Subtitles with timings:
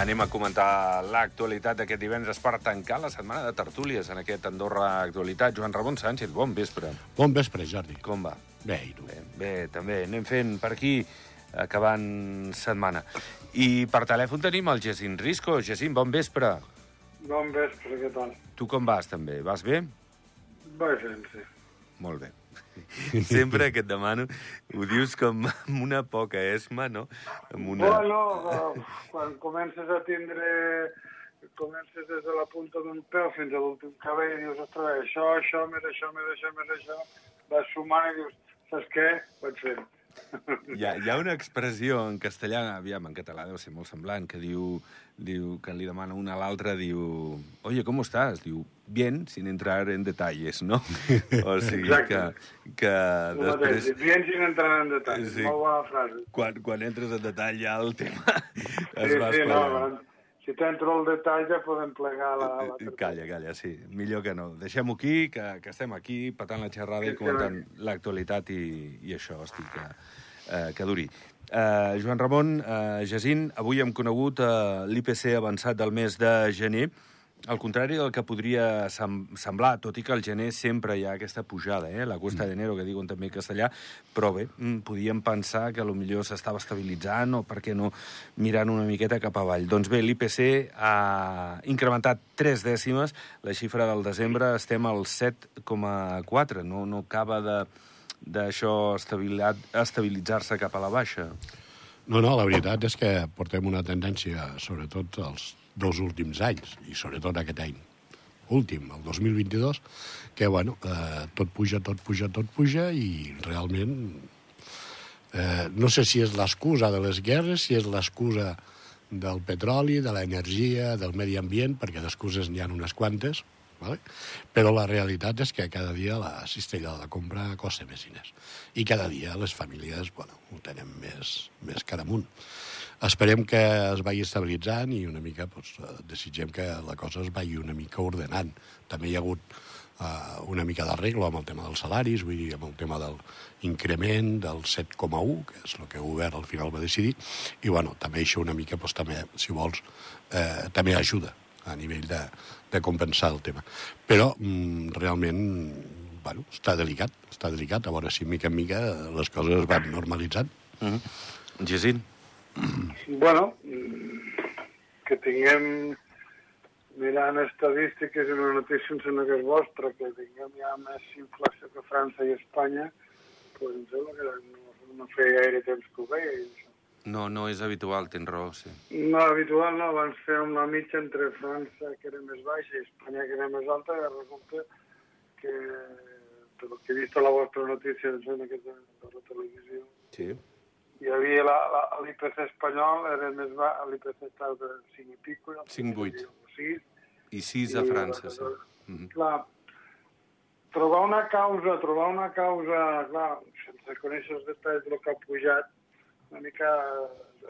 [0.00, 4.86] Anem a comentar l'actualitat d'aquest divendres per tancar la setmana de tertúlies en aquest Andorra
[5.02, 5.52] Actualitat.
[5.58, 6.88] Joan Ramon Sánchez, bon vespre.
[7.18, 7.98] Bon vespre, Jordi.
[8.00, 8.32] Com va?
[8.64, 9.04] Bé, i tu?
[9.04, 9.98] Bé, bé també.
[10.06, 10.94] Anem fent per aquí,
[11.52, 12.08] acabant
[12.56, 13.04] setmana.
[13.60, 15.60] I per telèfon tenim el Jacint Risco.
[15.60, 16.54] Jacint, bon vespre.
[17.28, 18.32] Bon vespre, què tal?
[18.56, 19.42] Tu com vas, també?
[19.44, 19.84] Vas bé?
[20.80, 21.44] Va fent, sí.
[22.00, 22.32] Molt bé.
[23.32, 24.26] Sempre que et demano
[24.74, 27.06] ho dius com amb una poca esma, no?
[27.54, 27.94] Amb una...
[28.00, 30.50] Bueno, quan comences a tindre...
[31.56, 35.24] Comences des de la punta d'un peu fins a l'últim cabell i dius, ostres, això,
[35.40, 36.96] això, més això, més això, més això,
[37.52, 38.36] vas sumant i dius,
[38.70, 39.08] saps què?
[39.42, 39.80] Vaig fent.
[40.76, 44.26] Hi ha, hi ha una expressió en castellà, aviam, en català deu ser molt semblant,
[44.30, 44.80] que diu,
[45.16, 47.38] diu que li demana una a l'altra, diu,
[47.68, 48.42] oye, ¿cómo estás?
[48.44, 50.80] Diu, bien, sin entrar en detalles, no?
[51.46, 52.74] O sigui que, Exacte.
[52.76, 55.24] que El mateix, després, bien sin entrar en detall.
[55.24, 55.34] Sí.
[55.40, 55.46] Sí.
[55.46, 56.22] Molt bona frase.
[56.36, 58.24] quan, quan entres en detall ja el tema
[58.96, 60.00] es Sí, va sí, no, bueno,
[60.44, 62.48] si t'entro al detall ja podem plegar la...
[62.68, 63.74] la Eh, Calla, calla, sí.
[63.90, 64.54] Millor que no.
[64.58, 68.64] Deixem-ho aquí, que, que estem aquí patant la xerrada i comentant l'actualitat i,
[69.06, 69.84] i això, estic que,
[70.50, 71.06] eh, que duri.
[71.50, 74.50] Eh, Joan Ramon, eh, Jacint, avui hem conegut eh,
[74.90, 76.88] l'IPC avançat del mes de gener.
[77.48, 81.14] Al contrari del que podria sem semblar, tot i que al gener sempre hi ha
[81.16, 82.04] aquesta pujada, eh?
[82.06, 83.70] la cuesta d'enero, que diuen també en castellà,
[84.14, 87.92] però bé, mm, podíem pensar que millor s'estava estabilitzant o, per què no,
[88.36, 89.66] mirant una miqueta cap avall.
[89.66, 96.84] Doncs bé, l'IPC ha incrementat tres dècimes, la xifra del desembre estem al 7,4, no,
[96.86, 97.66] no acaba de
[98.20, 101.30] d'això estabilit- estabilitzar-se cap a la baixa.
[102.06, 106.96] No, no, la veritat és que portem una tendència, sobretot els dos últims anys, i
[106.98, 107.78] sobretot aquest any
[108.50, 109.80] últim, el 2022,
[110.34, 113.94] que, bueno, eh, tot puja, tot puja, tot puja, i realment
[115.32, 118.56] eh, no sé si és l'excusa de les guerres, si és l'excusa
[119.10, 123.42] del petroli, de l'energia, del medi ambient, perquè d'excuses n'hi ha unes quantes,
[123.80, 123.98] vale?
[124.54, 128.34] però la realitat és que cada dia la cistella de la compra costa més diners.
[128.74, 132.26] I cada dia les famílies bueno, ho tenen més, més cara amunt.
[133.00, 133.60] Esperem que
[133.94, 137.72] es vagi estabilitzant i una mica doncs, eh, desitgem que la cosa es vagi una
[137.72, 138.50] mica ordenant.
[138.92, 142.50] També hi ha hagut uh, una mica d'arreglo amb el tema dels salaris, vull dir,
[142.58, 143.16] amb el tema del
[143.68, 147.14] increment del 7,1, que és el que el govern al final va decidir,
[147.64, 149.80] i bueno, també això una mica, doncs, també, si vols,
[150.36, 151.32] eh, també ajuda
[151.64, 152.20] a nivell de,
[152.72, 153.64] de compensar el tema.
[154.08, 155.42] Però mm, realment
[156.20, 158.84] bueno, està delicat, està delicat, a veure si mica en mica
[159.16, 160.52] les coses es van normalitzant.
[160.80, 161.64] Mm -hmm.
[161.64, 162.04] Jacint?
[163.08, 164.46] Bueno, mm,
[165.08, 165.64] que tinguem,
[167.00, 171.70] mirant estadístiques i una notícia em sembla que és vostra, que tinguem ja més inflació
[171.74, 172.90] que França i Espanya,
[173.58, 174.64] doncs em sembla que no,
[174.98, 176.34] no feia gaire temps que ho veia.
[176.42, 176.66] això.
[177.10, 178.70] No, no és habitual, tens raó, sí.
[178.92, 183.24] No, habitual no, abans fèiem la mitja entre França, que era més baixa, i Espanya,
[183.24, 184.64] que era més alta, i resulta
[185.40, 185.54] que,
[186.60, 189.24] pel que he vist a la vostra notícia, em sembla que és de, de la
[189.32, 189.82] televisió,
[190.12, 190.32] Sí.
[191.00, 191.44] Hi havia
[192.04, 196.26] l'IPC espanyol, era més baix, l'IPC estava de 5 i pico, i el 5,8.
[196.56, 196.82] 6,
[197.38, 198.44] I sis a França, sí.
[198.86, 199.08] Mm -hmm.
[199.14, 199.44] Clar,
[200.76, 203.30] trobar una causa, trobar una causa, clar,
[203.64, 205.66] sense conèixer els detalls del que ha pujat,
[206.30, 206.70] una mica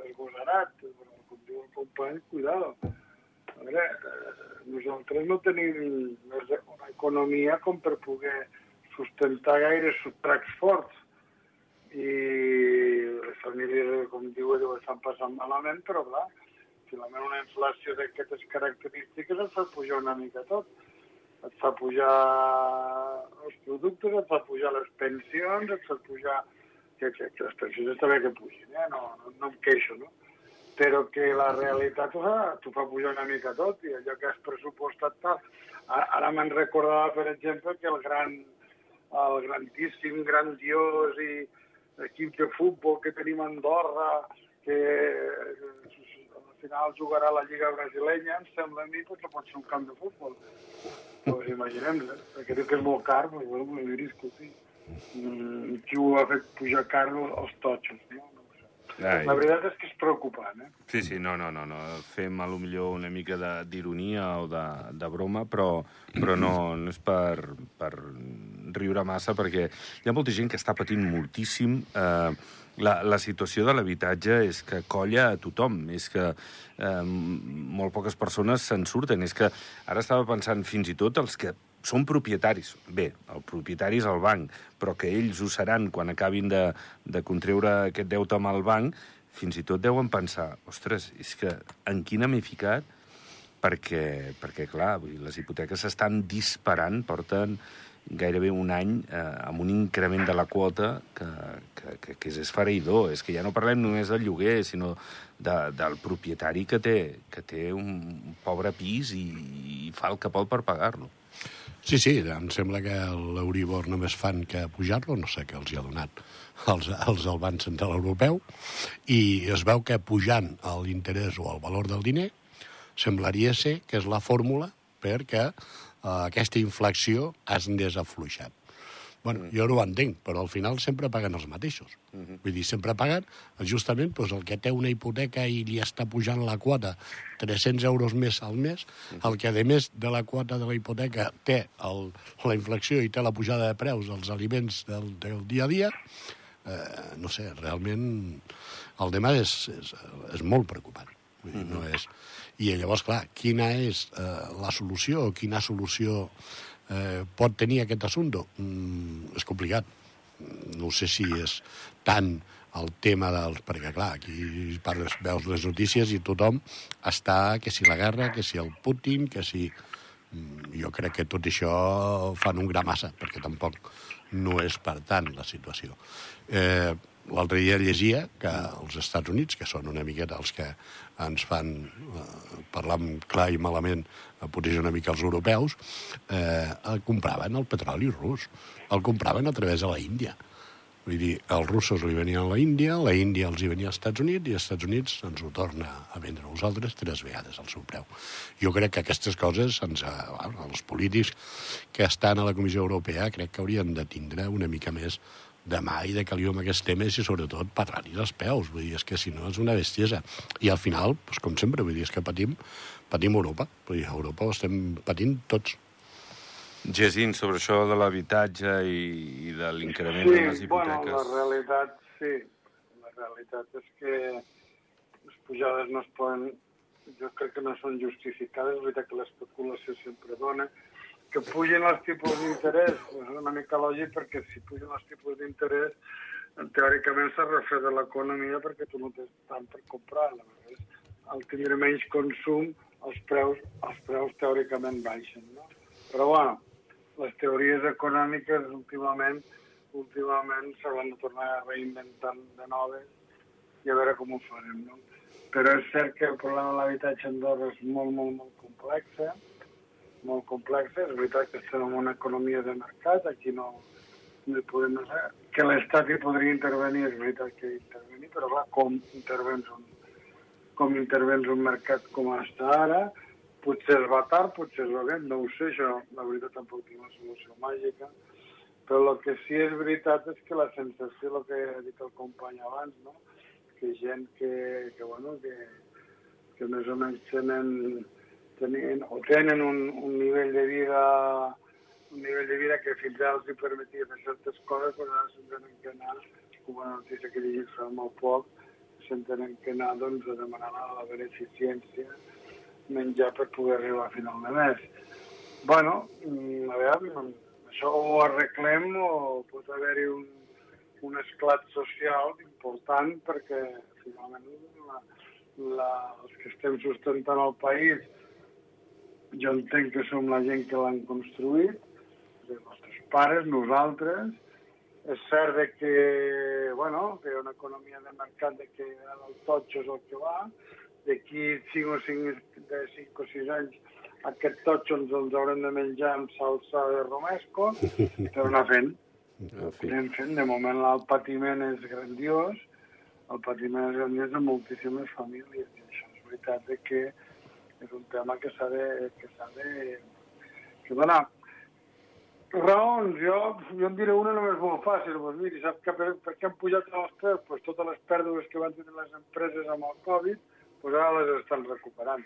[0.04, 2.76] esgosarat, però com diu el company, cuidado.
[3.60, 4.32] A veure, eh,
[4.64, 8.48] nosaltres no tenim una economia com per poder
[8.94, 10.99] sustentar gaire subtracts forts
[11.94, 12.10] i
[13.24, 16.26] les famílies, com diu, ho estan passant malament, però clar,
[16.90, 20.70] finalment una inflació d'aquestes característiques et fa pujar una mica tot.
[21.46, 22.14] Et fa pujar
[23.46, 26.40] els productes, et fa pujar les pensions, et fa pujar...
[27.00, 28.86] Que, que, que les pensions està bé que pugin, eh?
[28.92, 30.10] no, no, no em queixo, no?
[30.76, 32.20] Però que la realitat t'ho
[32.74, 35.40] fa, pujar una mica tot i allò que has pressupostat tal.
[35.96, 38.36] Ara me'n recordava, per exemple, que el gran,
[39.22, 41.30] el grandíssim, grandiós i
[42.06, 44.10] equip de futbol que tenim a Andorra,
[44.64, 44.78] que
[46.36, 49.68] al final jugarà a la Lliga Brasilenya, em sembla a mi que pot ser un
[49.70, 50.36] camp de futbol.
[51.24, 52.18] Pues imaginem, eh?
[52.34, 54.50] perquè diu que és molt car, però bueno, m'ho diria, escolti,
[55.20, 58.39] mm, qui ho ha fet pujar car els totxos, no?
[58.98, 59.24] Ai.
[59.28, 60.68] La veritat és que és preocupant, eh?
[60.90, 61.80] Sí, sí, no, no, no, no.
[62.12, 64.64] Fem a lo millor una mica d'ironia o de,
[65.00, 65.82] de broma, però,
[66.12, 67.92] però no, no és per, per
[68.76, 71.80] riure massa, perquè hi ha molta gent que està patint moltíssim.
[71.94, 77.94] Eh, la, la situació de l'habitatge és que colla a tothom, és que eh, molt
[77.94, 79.24] poques persones se'n surten.
[79.26, 81.54] És que ara estava pensant fins i tot els que
[81.86, 82.74] són propietaris.
[82.88, 86.70] Bé, el propietari és el banc, però que ells ho seran quan acabin de,
[87.04, 88.96] de contreure aquest deute amb el banc,
[89.36, 91.54] fins i tot deuen pensar, ostres, és que
[91.88, 92.96] en quina m'he ficat?
[93.60, 97.58] Perquè, perquè clar, vull dir, les hipoteques s'estan disparant, porten
[98.08, 101.28] gairebé un any eh, amb un increment de la quota que,
[101.76, 103.10] que, que, que és esfereïdor.
[103.12, 104.94] És que ja no parlem només del lloguer, sinó
[105.38, 106.98] de, del propietari que té,
[107.30, 109.26] que té un pobre pis i,
[109.86, 111.10] i fa el que pot per pagar-lo.
[111.80, 112.96] Sí, sí, em sembla que
[113.36, 116.20] l'Euribor només fan que pujar-lo, no sé què els hi ha donat
[116.68, 118.40] els, els del Banc Central Europeu,
[119.08, 120.52] i es veu que pujant
[120.84, 122.28] l'interès o el valor del diner
[123.00, 125.54] semblaria ser que és la fórmula perquè eh,
[126.12, 128.52] aquesta inflació es desafluixat.
[129.22, 131.92] Bueno, jo no ho entenc, però al final sempre paguen els mateixos.
[132.12, 132.38] Uh -huh.
[132.42, 133.26] Vull dir, sempre paguen
[133.60, 136.96] justament doncs, el que té una hipoteca i li està pujant la quota
[137.38, 139.30] 300 euros més al mes, uh -huh.
[139.30, 142.12] el que, a més de la quota de la hipoteca, té el,
[142.44, 145.90] la inflació i té la pujada de preus dels aliments del, del dia a dia,
[146.66, 148.40] eh, no sé, realment
[149.00, 149.94] el tema és, és,
[150.34, 151.08] és molt preocupant.
[151.42, 151.74] Vull dir, uh -huh.
[151.74, 152.06] no és...
[152.58, 154.22] I llavors, clar, quina és eh,
[154.60, 156.28] la solució, quina solució
[156.90, 158.44] eh, pot tenir aquest assumpte?
[158.58, 159.86] Mm, és complicat.
[160.80, 161.60] No sé si és
[162.06, 162.38] tant
[162.78, 163.60] el tema dels...
[163.66, 166.60] Perquè, clar, aquí parles, veus les notícies i tothom
[167.06, 169.68] està, que si la guerra, que si el Putin, que si...
[170.30, 171.70] Mm, jo crec que tot això
[172.38, 173.80] fan un gra massa, perquè tampoc
[174.38, 175.96] no és per tant la situació.
[176.46, 176.94] Eh,
[177.30, 180.66] L'altre dia llegia que els Estats Units, que són una miqueta els que
[181.22, 182.26] ens fan eh,
[182.74, 182.98] parlar
[183.30, 184.04] clar i malament,
[184.40, 185.76] eh, potser una mica els europeus,
[186.28, 188.48] eh, compraven el petroli rus.
[188.90, 190.34] El compraven a través de la Índia.
[191.06, 193.96] Vull dir, els russos li venien a la Índia, la Índia els hi venia als
[193.96, 197.56] Estats Units i els Estats Units ens ho torna a vendre a nosaltres tres vegades
[197.58, 198.04] al seu preu.
[198.60, 201.32] Jo crec que aquestes coses, ens, bueno, els polítics
[201.96, 205.16] que estan a la Comissió Europea, crec que haurien de tindre una mica més
[205.64, 208.96] de mà i de caliu amb aquests temes i sobretot parlar-hi dels peus, vull dir,
[209.00, 210.20] és que si no és una bestiesa.
[210.60, 212.56] I al final, doncs, com sempre, vull dir, és que patim,
[213.12, 215.76] patim Europa, vull dir, Europa ho estem patint tots.
[216.88, 219.02] Gesín, sobre això de l'habitatge i,
[219.50, 221.04] i de l'increment sí, de les hipoteques.
[221.04, 222.32] Sí, bueno, la realitat, sí.
[223.04, 224.14] La realitat és que
[225.28, 226.50] les pujades no es poden...
[227.18, 230.68] Jo crec que no són justificades, és veritat que l'especulació sempre dona,
[231.34, 235.96] que pugen els tipus d'interès és una mica lògic perquè si pugen els tipus d'interès
[236.76, 240.28] teòricament s'ha refet de l'economia perquè tu no tens tant per comprar.
[240.30, 240.80] Aleshores,
[241.34, 242.72] al tindre menys consum,
[243.06, 245.46] els preus, els preus teòricament baixen.
[245.54, 245.66] No?
[246.10, 246.58] Però bueno,
[247.20, 249.42] les teories econòmiques últimament
[250.00, 253.06] últimament s'hauran de tornar a reinventar de noves
[253.84, 254.84] i a veure com ho farem.
[254.86, 254.98] No?
[255.54, 259.18] Però és cert que el problema de l'habitatge a Andorra és molt, molt, molt complex.
[259.18, 259.32] Eh?
[260.28, 261.04] molt complexa.
[261.06, 263.70] És veritat que estem en una economia de mercat, aquí no,
[264.46, 264.98] no hi podem...
[265.54, 269.86] Que l'Estat hi podria intervenir, és veritat que intervenir, però clar, com intervens un,
[270.78, 273.00] com intervens un mercat com està ara,
[273.64, 276.84] potser es va tard, potser es va bé, no ho sé, això la veritat tampoc
[276.88, 278.08] tinc una solució màgica,
[278.88, 282.12] però el que sí és veritat és que la sensació, el que ha dit el
[282.18, 283.14] company abans, no?
[283.78, 284.50] que gent que,
[284.96, 285.54] que, bueno, que,
[286.58, 287.70] que més o menys tenen
[288.58, 291.02] tenien, o tenen un, un nivell de vida
[292.10, 295.30] un nivell de vida que fins ara els hi permetia fer certes coses, però ara
[295.32, 296.16] se'n tenen que anar,
[296.66, 298.50] com una notícia que llegit fa molt poc,
[299.06, 302.10] se'n tenen que anar doncs, a demanar la beneficència
[302.96, 304.84] menjar per poder arribar a final de mes.
[305.64, 307.24] bueno, mm, a veure,
[307.68, 310.24] això ho arreglem o pot haver-hi un,
[311.08, 313.60] un esclat social important perquè
[314.02, 315.02] finalment la,
[315.76, 315.90] la,
[316.22, 318.00] els que estem sustentant el país
[319.38, 321.76] jo entenc que som la gent que l'han construït,
[322.48, 324.32] els nostres pares, nosaltres.
[325.10, 325.92] És cert de que,
[326.76, 330.18] bueno, que hi ha una economia de mercat de que el totxo és el que
[330.20, 330.50] va.
[331.08, 332.34] D'aquí 5 o 5,
[332.70, 333.78] de 5 o 6 anys
[334.28, 337.70] aquest totxo ens els haurem de menjar amb salsa de romesco,
[338.34, 338.92] però anar fent.
[339.40, 340.34] Anem fent.
[340.36, 342.60] De moment el patiment és grandiós,
[343.32, 345.68] el patiment és grandiós de moltíssimes famílies.
[345.72, 347.04] I això és veritat de que
[347.80, 348.86] és un tema que s'ha de,
[349.20, 349.98] que s'ha de
[350.84, 351.22] que donar.
[352.52, 353.36] Raons, jo,
[353.78, 355.16] jo en diré una només molt fàcil.
[355.22, 357.44] Doncs miri, sap que per, per què han pujat els preus?
[357.48, 360.40] Pues totes les pèrdues que van tenir les empreses amb el Covid,
[360.82, 362.24] pues ara les estan recuperant.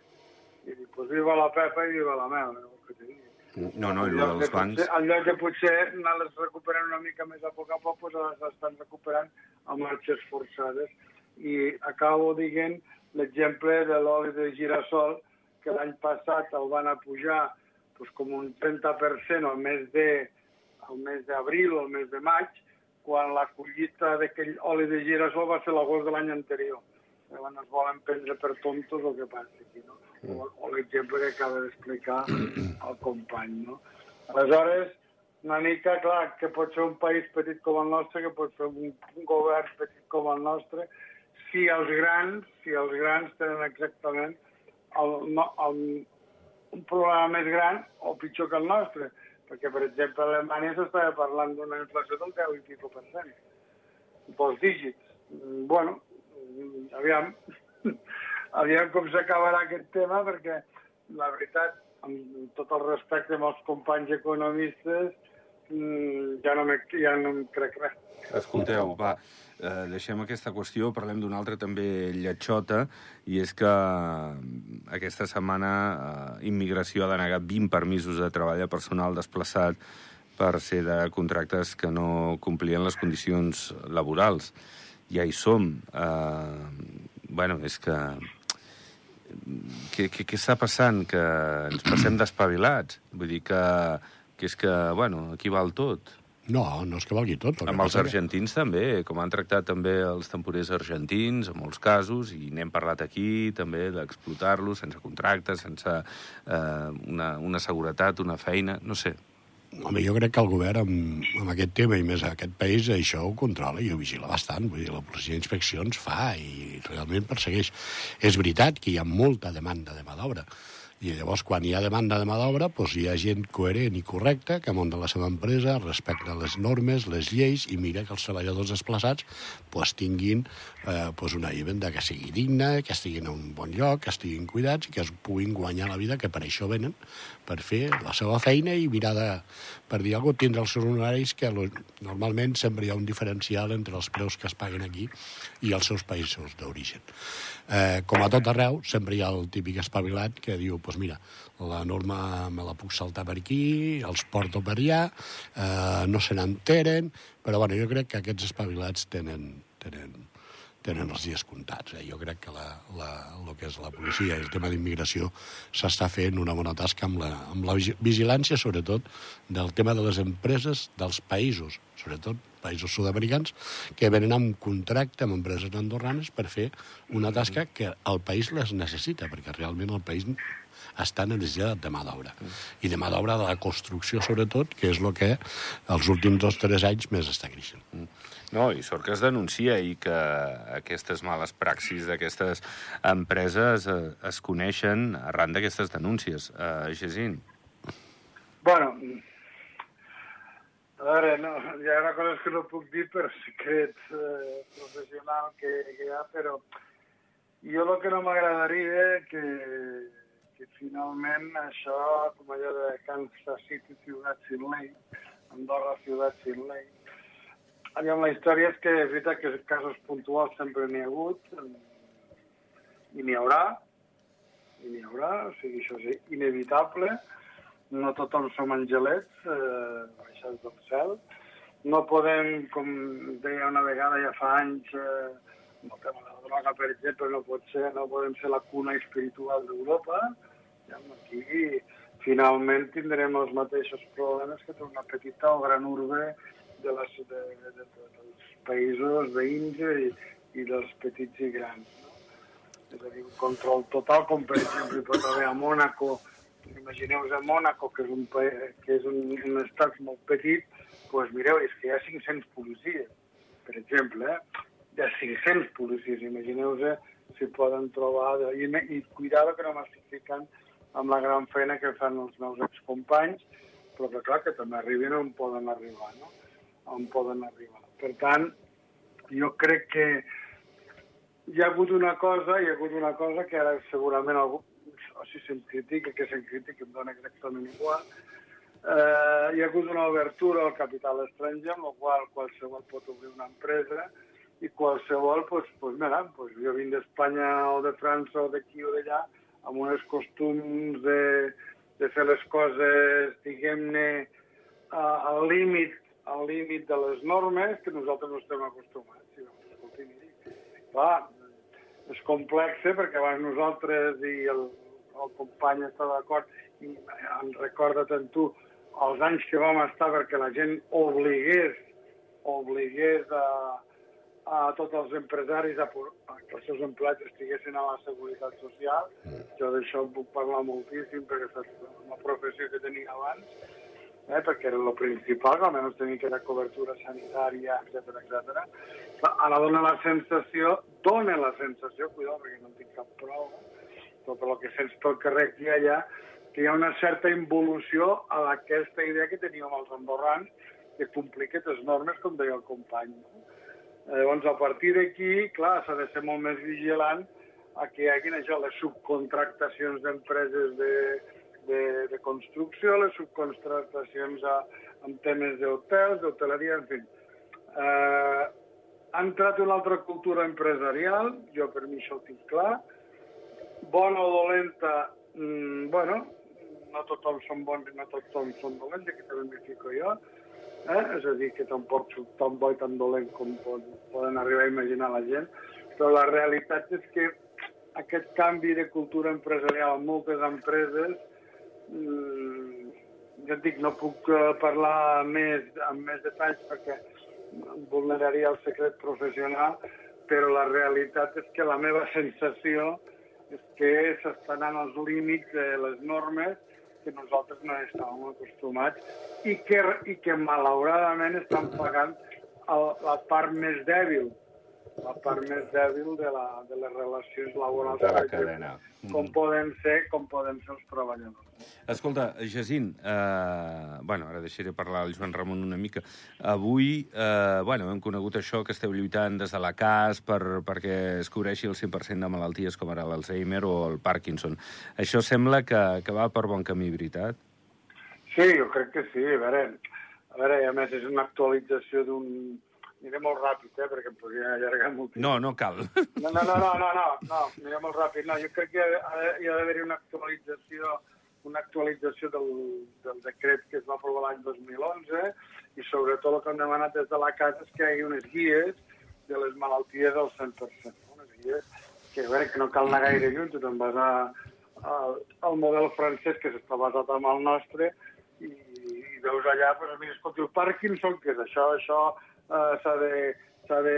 [0.65, 3.25] I dic, pues viva la Pepa i viva la mel, el que te digui.
[3.79, 4.81] No, no, i dels bancs...
[4.81, 8.17] Potser, en lloc de potser anar-les recuperant una mica més a poc a poc, pues
[8.17, 9.31] les estan recuperant
[9.67, 10.91] a marxes forçades.
[11.39, 12.81] I acabo dient
[13.19, 15.21] l'exemple de l'oli de girassol,
[15.63, 17.45] que l'any passat el van a pujar
[17.99, 20.09] doncs, com un 30% al mes de
[20.89, 22.51] al mes d'abril o al mes de maig,
[23.07, 26.83] quan la collita d'aquell oli de girassol va ser l'agost de l'any anterior.
[27.35, 29.97] Llavors es volen prendre per tontos el que passa aquí, no?
[30.35, 33.81] O, o l'exemple que acaba d'explicar el company, no?
[34.33, 34.95] Aleshores,
[35.45, 38.71] una mica, clar, que pot ser un país petit com el nostre, que pot ser
[38.71, 40.87] un, un govern petit com el nostre,
[41.51, 44.33] si els grans, si els grans tenen exactament
[45.01, 45.83] el, no, el,
[46.75, 49.11] un problema més gran o pitjor que el nostre.
[49.51, 53.31] Perquè, per exemple, a Alemanya s'estava parlant d'una inflació del 10 i pico per cent,
[54.39, 55.13] pels dígits.
[55.35, 56.14] Mm, Bueno, mm,
[56.99, 57.33] aviam,
[58.63, 60.61] aviam com s'acabarà aquest tema, perquè
[61.19, 65.13] la veritat, amb tot el respecte amb els companys economistes,
[65.71, 66.67] mm, ja no,
[67.01, 67.97] ja no em crec res.
[68.33, 69.17] Escolteu, va,
[69.59, 72.87] eh, deixem aquesta qüestió, parlem d'una altra també lletxota,
[73.27, 78.71] i és que mm, aquesta setmana eh, Immigració ha denegat 20 permisos de treball a
[78.71, 79.77] personal desplaçat
[80.39, 84.53] per ser de contractes que no complien les condicions laborals.
[85.15, 85.71] Ja hi som.
[85.95, 87.95] Eh, bueno, és que...
[89.95, 91.03] Què, està passant?
[91.11, 91.21] Que
[91.73, 93.01] ens passem despavilats.
[93.15, 93.63] Vull dir que,
[94.39, 96.13] que és que, bueno, aquí val tot.
[96.45, 97.63] No, no és que valgui tot.
[97.65, 101.57] el Amb els passa que- argentins també, com han tractat també els temporers argentins, en
[101.57, 108.21] molts casos, i n'hem parlat aquí també d'explotar-los sense contractes, sense eh, una, una seguretat,
[108.21, 109.15] una feina, no sé.
[109.83, 112.89] Home, jo crec que el govern amb, amb aquest tema i més a aquest país
[112.95, 114.69] això ho controla i ho vigila bastant.
[114.71, 117.73] Vull dir, la policia d'inspeccions fa i realment persegueix.
[118.23, 120.47] És veritat que hi ha molta demanda de mà d'obra
[121.05, 124.01] i llavors quan hi ha demanda de mà d'obra doncs hi ha gent coherent i
[124.09, 128.25] correcta que munta la seva empresa, respecta les normes, les lleis i mira que els
[128.25, 129.27] treballadors desplaçats
[129.75, 130.47] doncs, tinguin
[130.89, 134.49] eh, doncs una vivenda que sigui digna, que estiguin en un bon lloc, que estiguin
[134.49, 136.97] cuidats i que es puguin guanyar la vida, que per això venen,
[137.45, 139.29] per fer la seva feina i mirar de,
[139.91, 143.77] per dir alguna cosa, tindre els seus honoraris que normalment sempre hi ha un diferencial
[143.77, 145.11] entre els preus que es paguen aquí
[145.61, 147.05] i els seus països d'origen.
[147.65, 150.99] Eh, com a tot arreu, sempre hi ha el típic espavilat que diu, doncs pues
[151.01, 151.17] mira,
[151.65, 155.07] la norma me la puc saltar per aquí, els porto per allà,
[155.57, 157.09] eh, no se n'enteren,
[157.43, 160.13] però bueno, jo crec que aquests espavilats tenen, tenen,
[160.85, 161.97] tenen els dies comptats.
[161.97, 162.05] Eh?
[162.05, 162.67] Jo crec que la,
[162.99, 165.33] la, el que és la policia i el tema d'immigració
[165.73, 169.09] s'està fent una bona tasca amb la, amb la vigi- vigilància, sobretot,
[169.49, 173.55] del tema de les empreses dels països, sobretot països sud-americans,
[173.99, 176.71] que venen amb contracte amb empreses andorranes per fer
[177.13, 180.27] una tasca que el país les necessita, perquè realment el país
[181.01, 182.35] està necessitat de mà d'obra.
[182.83, 185.35] I de mà d'obra de la construcció, sobretot, que és el que
[185.91, 187.83] els últims dos o tres anys més està creixent.
[188.55, 190.15] No, i sort que es denuncia i que
[190.77, 192.63] aquestes males praxis d'aquestes
[193.11, 193.99] empreses eh,
[194.31, 196.53] es coneixen arran d'aquestes denúncies.
[196.55, 197.41] Uh, Gesín.
[198.63, 198.95] Bueno,
[201.05, 201.51] a veure, no,
[201.83, 206.23] hi ha coses que no puc dir per secret eh, professional que, que hi ha,
[206.33, 206.55] però
[207.75, 209.43] jo el que no m'agradaria que,
[210.57, 211.99] que finalment això,
[212.39, 214.89] com allò de Kansas City, ciutat sin ley,
[215.53, 216.87] Andorra, ciutat sin ley,
[218.01, 221.53] Aviam, la història és que és veritat que casos puntuals sempre n'hi ha hagut
[223.15, 223.77] i n'hi haurà,
[224.83, 227.13] i n'hi haurà, o sigui, això és inevitable,
[227.91, 231.17] no tothom som angelets eh, baixats del cel.
[231.85, 232.89] No podem, com
[233.45, 235.33] deia una vegada ja fa anys, eh,
[235.85, 238.97] el tema de la droga, per exemple, no pot ser, no podem ser la cuna
[238.97, 240.21] espiritual d'Europa.
[240.89, 241.81] Ja, Aquí
[242.25, 246.31] finalment tindrem els mateixos problemes que té una petita o gran urbe
[246.85, 247.87] de les, de, de, de,
[248.17, 250.11] dels països veïns i,
[250.61, 251.97] i dels petits i grans.
[252.05, 252.13] No?
[252.95, 256.15] És a dir, un control total, com per exemple pot haver a Mònaco,
[256.73, 258.27] imagineu-vos a Mònaco, que és un,
[258.85, 260.65] que és un, un estat molt petit,
[261.11, 263.11] doncs mireu, és que hi ha 500 policies,
[263.67, 264.65] per exemple, eh?
[264.95, 266.99] Hi ha 500 policies, imagineu-vos
[267.39, 268.37] si poden trobar...
[268.55, 273.43] I, I cuidado que no m'estic amb la gran feina que fan els meus excompanys,
[273.97, 276.31] però que clar, que també arribin on poden arribar, no?
[276.95, 277.83] On poden arribar.
[278.01, 278.51] Per tant,
[279.31, 280.07] jo crec que
[281.51, 284.63] hi ha hagut una cosa, hi ha hagut una cosa que ara segurament algú,
[285.15, 288.05] o si se'm critica, que se'm critica, em dona exactament igual,
[288.85, 293.33] eh, hi ha hagut una obertura al capital estranger, amb la qual qualsevol pot obrir
[293.33, 294.09] una empresa
[294.61, 298.95] i qualsevol, pues, pues, mira, pues, jo vinc d'Espanya o de França o d'aquí o
[298.95, 299.25] d'allà,
[299.65, 301.53] amb uns costums de,
[302.01, 304.09] de fer les coses, diguem-ne,
[304.95, 309.25] al límit al límit de les normes que nosaltres no estem acostumats.
[309.37, 310.55] I, doncs, escolti, miri,
[310.93, 311.27] clar,
[312.13, 314.65] és complex perquè abans nosaltres i el,
[315.23, 316.47] el company està d'acord
[316.83, 316.93] i
[317.41, 318.51] em recorda tant tu
[319.07, 321.75] els anys que vam estar perquè la gent obligués
[322.45, 323.45] obligués a,
[324.45, 329.09] a tots els empresaris a, a que els seus empleats estiguessin a la seguretat social.
[329.25, 329.47] Mm.
[329.61, 331.73] Jo d'això en puc parlar moltíssim perquè és
[332.05, 333.57] una professió que tenia abans,
[334.29, 338.67] eh, perquè era el principal, que almenys tenia que era cobertura sanitària, etc etc.
[339.33, 343.49] Ara dona la sensació, dona la sensació, cuidado, perquè no en tinc cap prova,
[344.27, 346.03] tot el que sents pel carrer aquí i allà,
[346.55, 350.51] que hi ha una certa involució a aquesta idea que teníem els andorrans
[350.99, 353.15] de complir aquestes normes, com deia el company.
[354.07, 357.25] Eh, llavors, a partir d'aquí, clar, s'ha de ser molt més vigilant
[357.83, 360.93] a que hi hagin això, les subcontractacions d'empreses de,
[361.67, 361.81] de,
[362.13, 364.59] de construcció, les subcontractacions a,
[365.09, 367.01] en temes d'hotels, d'hoteleria, en fi.
[367.75, 368.45] Eh,
[369.15, 372.79] ha entrat una altra cultura empresarial, jo per mi això ho tinc clar,
[373.95, 374.93] bona o dolenta,
[375.35, 376.27] mm, bueno,
[376.93, 380.17] no tothom són bons i no tothom són dolents, aquí també m'hi fico jo,
[380.89, 381.05] eh?
[381.19, 384.73] és a dir, que tampoc soc tan bo i tan dolent com poden arribar a
[384.73, 385.47] imaginar la gent,
[385.95, 387.29] però la realitat és que
[388.03, 391.15] aquest canvi de cultura empresarial en moltes empreses,
[391.95, 392.91] mmm,
[393.47, 396.99] ja et dic, no puc eh, parlar més, amb més detalls perquè
[397.95, 399.79] vulneraria el secret professional,
[400.27, 403.14] però la realitat és que la meva sensació és
[403.79, 403.93] que
[404.23, 406.57] s'estan anant als límits de les normes
[407.05, 412.15] que nosaltres no estàvem acostumats i que, i que malauradament estan pagant
[412.73, 414.31] el, la part més dèbil,
[415.05, 418.01] la part més dèbil de, la, de les relacions laborals.
[418.05, 418.77] De la cadena.
[419.13, 421.44] Com poden ser, com poden ser els treballadors.
[421.87, 426.01] Escolta, Jacint, eh, bueno, ara deixaré parlar el Joan Ramon una mica.
[426.41, 430.99] Avui, eh, bueno, hem conegut això que esteu lluitant des de la CAS per, perquè
[431.21, 434.57] es cobreixi el 100% de malalties com ara l'Alzheimer o el Parkinson.
[434.97, 437.37] Això sembla que, que va per bon camí, veritat?
[438.35, 439.25] Sí, jo crec que sí.
[439.25, 439.67] A veure,
[440.33, 442.31] a veure a més, és una actualització d'un
[443.05, 445.17] aniré molt ràpid, eh, perquè em podria allargar molt.
[445.21, 445.83] No, no cal.
[446.23, 448.25] No, no, no, no, no, no, no aniré molt ràpid.
[448.31, 450.95] No, jo crec que hi ha, hi ha d'haver-hi una actualització
[451.49, 452.49] una actualització del,
[453.05, 455.23] del decret que es va aprovar l'any 2011
[455.81, 458.27] i sobretot el que hem demanat des de la casa és que hi hagi unes
[458.33, 458.75] guies
[459.29, 460.95] de les malalties al 100%.
[461.17, 461.71] Unes guies
[462.15, 466.39] que, a veure, que no cal anar gaire lluny, tu te'n vas al, model francès
[466.43, 467.91] que s'està basat en el nostre
[468.41, 472.95] i, i veus allà, doncs, mira, escolta, el Parkinson, que és això, això eh, s'ha
[473.03, 473.15] de,
[473.89, 473.97] de...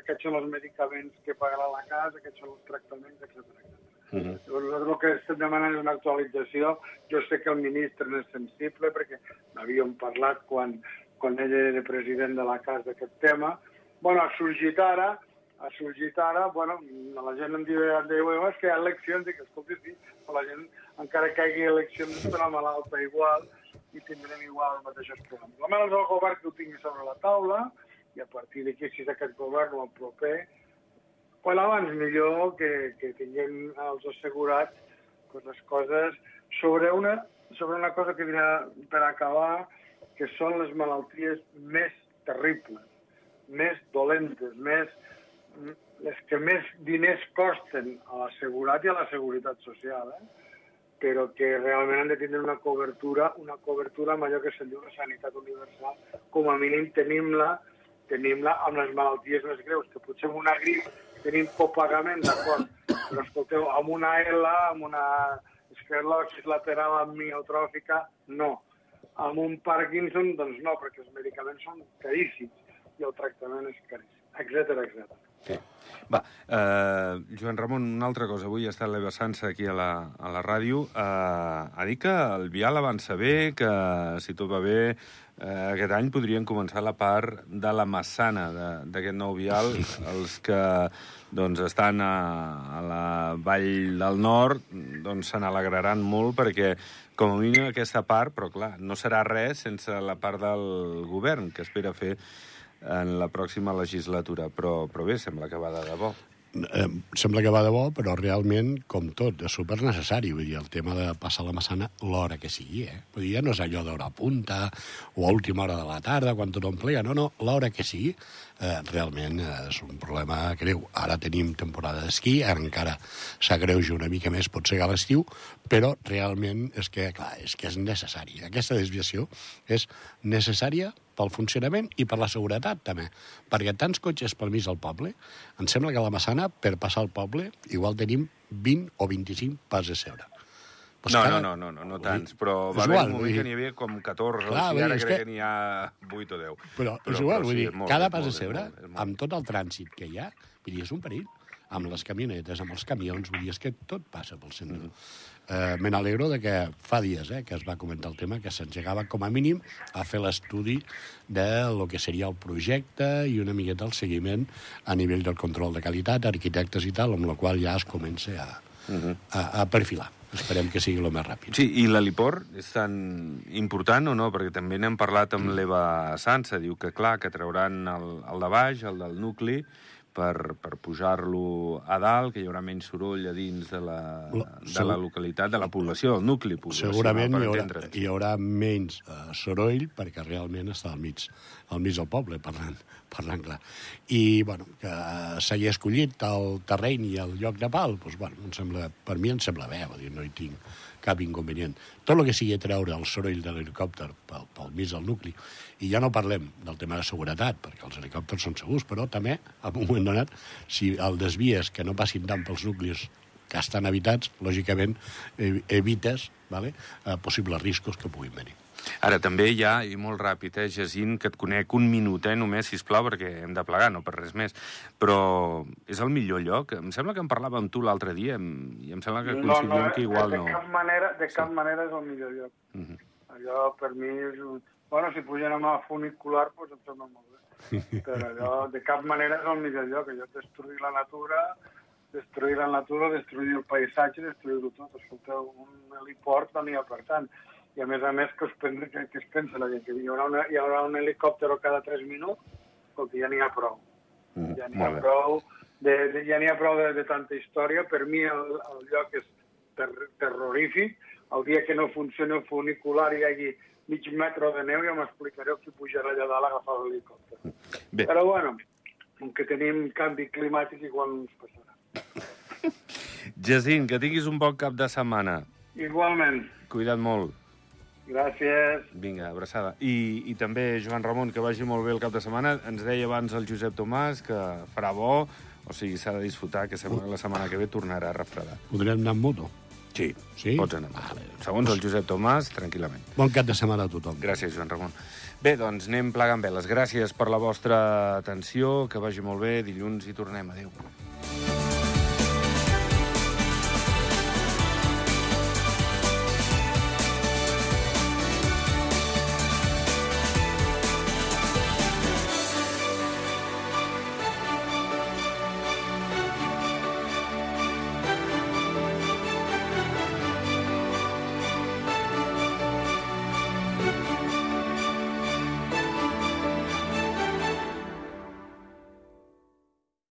[0.00, 3.83] Aquests són els medicaments que pagarà la casa, aquests són els tractaments, etc.
[4.14, 4.38] Uh -huh.
[4.46, 6.78] Llavors, el que estem demanant és una actualització.
[7.10, 9.18] Jo sé que el ministre n'és sensible perquè
[9.54, 10.80] n'havíem parlat quan,
[11.18, 13.58] quan ell era president de la casa d'aquest tema.
[14.04, 15.18] bueno, ha sorgit ara,
[15.60, 16.78] ha sorgit ara, bueno,
[17.26, 19.94] la gent em diu, diu és que hi ha eleccions, que escolti, sí,
[20.28, 20.66] la gent,
[20.98, 23.46] encara que hi hagi eleccions, estarà malalta igual
[23.96, 25.62] i tindrem igual els mateixos problemes.
[25.62, 27.60] Almenys el govern que ho tingui sobre la taula,
[28.14, 30.36] i a partir d'aquí, si és aquest govern o el proper,
[31.44, 34.76] quan abans millor que, que tinguem els assegurats
[35.30, 36.16] pues, les coses
[36.60, 37.18] sobre una,
[37.58, 39.66] sobre una cosa que dirà per acabar,
[40.16, 41.92] que són les malalties més
[42.24, 42.86] terribles,
[43.48, 44.88] més dolentes, més,
[46.06, 50.24] les que més diners costen a l'assegurat i a la seguretat social, eh?
[51.04, 54.80] però que realment han de tindre una cobertura, una cobertura amb allò que se'n diu
[54.80, 55.98] la sanitat universal.
[56.32, 57.58] Com a mínim tenim-la
[58.08, 60.88] tenim-la amb les malalties més greus, que potser amb una grip
[61.24, 65.04] tenim copagament, d'acord, però escolteu, amb una L, amb una
[65.74, 68.04] esclerosi lateral amiotròfica,
[68.40, 68.52] no.
[69.24, 74.26] Amb un Parkinson, doncs no, perquè els medicaments són caríssims i el tractament és caríssim,
[74.42, 75.16] etc etc.
[75.46, 75.58] Sí.
[76.12, 78.46] Va, eh, Joan Ramon, una altra cosa.
[78.46, 80.86] Avui ha estat l'Eva Sansa aquí a la, a la ràdio.
[80.94, 81.00] Eh,
[81.74, 83.70] ha dit que el vial avança bé, que
[84.20, 84.94] si tot va bé,
[85.40, 88.48] eh, aquest any podrien començar la part de la massana
[88.84, 89.72] d'aquest nou vial.
[90.12, 90.60] Els que
[91.34, 92.14] doncs, estan a,
[92.78, 93.04] a la
[93.42, 94.62] vall del nord
[95.04, 96.74] doncs, se n'alegraran molt perquè
[97.14, 101.50] com a mínim aquesta part, però clar, no serà res sense la part del govern,
[101.54, 102.16] que espera fer
[102.84, 106.12] en la pròxima legislatura, però, però bé, sembla que va de debò.
[107.18, 110.30] Sembla que va de bo, però realment, com tot, és super necessari.
[110.30, 113.00] Vull dir, el tema de passar la massana l'hora que sigui, eh?
[113.14, 114.60] Vull dir, ja no és allò d'hora punta
[115.16, 118.14] o a última hora de la tarda, quan tothom plega, no, no, l'hora que sigui,
[118.60, 120.86] eh, realment és un problema greu.
[120.94, 122.98] Ara tenim temporada d'esquí, ara encara
[123.42, 125.26] s'agreuja una mica més, pot ser a l'estiu,
[125.66, 128.44] però realment és que, clar, és que és necessari.
[128.46, 129.26] Aquesta desviació
[129.66, 129.88] és
[130.22, 133.08] necessària pel funcionament i per la seguretat, també.
[133.50, 135.14] Perquè tants cotxes pel mig al poble,
[135.60, 139.58] em sembla que a la Massana, per passar al poble, igual tenim 20 o 25
[139.68, 140.24] pas de seure.
[141.04, 143.20] Pues no, cada- no, no, no, no, no tants, però va haver igual, un vull
[143.20, 145.30] moment dir- que n'hi havia com 14 Clar, o vull sigui, ara crec que- que
[145.30, 146.56] n'hi ha 8 o 10.
[146.78, 148.30] Però, però és igual, vull sí, dir, cada pas de
[148.88, 148.98] molt.
[148.98, 150.30] amb tot el trànsit que hi ha,
[150.64, 151.26] vull dir, és un perill.
[151.70, 154.78] Amb les camionetes, amb els camions, vull dir, és que tot passa pel centre.
[154.78, 155.74] Mm -hmm.
[155.74, 158.50] eh, Me n'alegro de que fa dies eh, que es va comentar el tema, que
[158.50, 159.60] s'engegava com a mínim
[159.92, 160.82] a fer l'estudi
[161.28, 164.46] de lo que seria el projecte i una miqueta el seguiment
[164.84, 168.30] a nivell del control de qualitat, arquitectes i tal, amb la qual ja es comença
[168.42, 169.16] a, Mm -hmm.
[169.30, 170.10] a, a perfilar.
[170.34, 171.54] Esperem que sigui el més ràpid.
[171.54, 174.32] Sí, i l'heliport és tan important o no?
[174.34, 176.58] Perquè també n'hem parlat amb l'Eva Sansa.
[176.58, 179.64] Diu que, clar, que trauran el, el de baix, el del nucli,
[180.14, 183.98] per, per pujar-lo a dalt, que hi haurà menys soroll a dins de la,
[184.30, 189.00] de la localitat, de la població, del nucli poblacional, Segurament hi haurà, hi haurà menys
[189.08, 191.26] uh, soroll perquè realment està al mig,
[191.70, 192.76] al mig del poble, parlant,
[193.12, 193.58] parlant clar.
[194.12, 194.92] I, bueno, que
[195.44, 199.32] s'hagi escollit el terreny i el lloc de pal, doncs, bueno, em sembla, per mi
[199.32, 200.74] em sembla bé, dir, no hi tinc
[201.04, 201.74] cap inconvenient.
[202.04, 205.34] Tot el que sigui treure el soroll de l'helicòpter pel, pel mig del nucli,
[205.84, 209.38] i ja no parlem del tema de seguretat, perquè els helicòpters són segurs, però també,
[209.62, 210.32] en un moment donat,
[210.68, 213.08] si el desvies que no passin tant pels nuclis
[213.52, 214.96] que estan habitats, lògicament
[215.38, 216.74] eh, evites vale,
[217.04, 218.63] eh, possibles riscos que puguin venir.
[219.06, 222.36] Ara, també hi ha, i molt ràpid, eh, Jacint, que et conec un minut, eh,
[222.36, 224.56] només, sisplau, perquè hem de plegar, no per res més.
[225.00, 226.76] Però és el millor lloc?
[226.78, 230.06] Em sembla que en parlàvem amb tu l'altre dia, i em sembla que coincidíem que
[230.06, 230.46] igual de no.
[230.50, 232.52] cap manera, de cap manera és el millor lloc.
[232.74, 232.98] Mhm.
[233.34, 234.62] Allò, per mi, és un...
[234.90, 237.40] Bueno, si pugen amb el funicular, doncs em sembla molt bé.
[238.06, 240.10] Però allò, de cap manera és el millor lloc.
[240.12, 241.40] Allò, destruir la natura,
[242.14, 244.94] destruir la natura, destruir el paisatge, destruir-ho tot.
[245.00, 247.26] Escolta, un heliport no n'hi ha per tant.
[247.76, 249.94] I a més a més, que es, pensa, que, que es pensa la gent que
[249.98, 252.40] hi haurà, una, hi haurà un helicòpter cada 3 minuts,
[252.90, 253.80] escolta, ja n'hi ha prou.
[254.34, 255.40] Mhm, Ja n'hi ha prou
[255.80, 257.84] de, de, ja n'hi ha prou de, de tanta història.
[257.90, 259.26] Per mi el, el lloc és
[259.78, 259.88] ter
[260.22, 260.94] terrorífic.
[261.34, 263.50] El dia que no funcioni el funicular i hi hagi
[263.90, 267.52] mig metre de neu ja m'explicareu qui pujarà allà dalt a agafar l'helicòpter.
[267.92, 268.56] Bé, Però bueno,
[269.18, 272.74] com que tenim canvi climàtic igual no ens passarà.
[273.46, 275.42] Jacint, que tinguis un bon cap de setmana.
[275.74, 277.34] Igualment, Cuida't molt.
[278.08, 278.84] Gràcies.
[278.94, 279.74] Vinga, abraçada.
[279.80, 282.58] I, I també, Joan Ramon, que vagi molt bé el cap de setmana.
[282.68, 284.38] Ens deia abans el Josep Tomàs que
[284.74, 285.26] farà bo,
[285.64, 288.58] o sigui, s'ha de disfrutar, que sembla que la setmana que ve tornarà a refredar.
[288.70, 289.50] Podrem anar amb moto?
[289.94, 290.56] Sí, Sí?
[290.58, 290.90] pots anar.
[290.90, 291.22] Vale.
[291.44, 293.14] Segons el Josep Tomàs, tranquil·lament.
[293.16, 294.16] Bon cap de setmana a tothom.
[294.20, 294.92] Gràcies, Joan Ramon.
[295.44, 296.66] Bé, doncs anem plegant veles.
[296.66, 299.62] Gràcies per la vostra atenció, que vagi molt bé.
[299.62, 300.50] Dilluns hi tornem.
[300.50, 300.70] Adéu.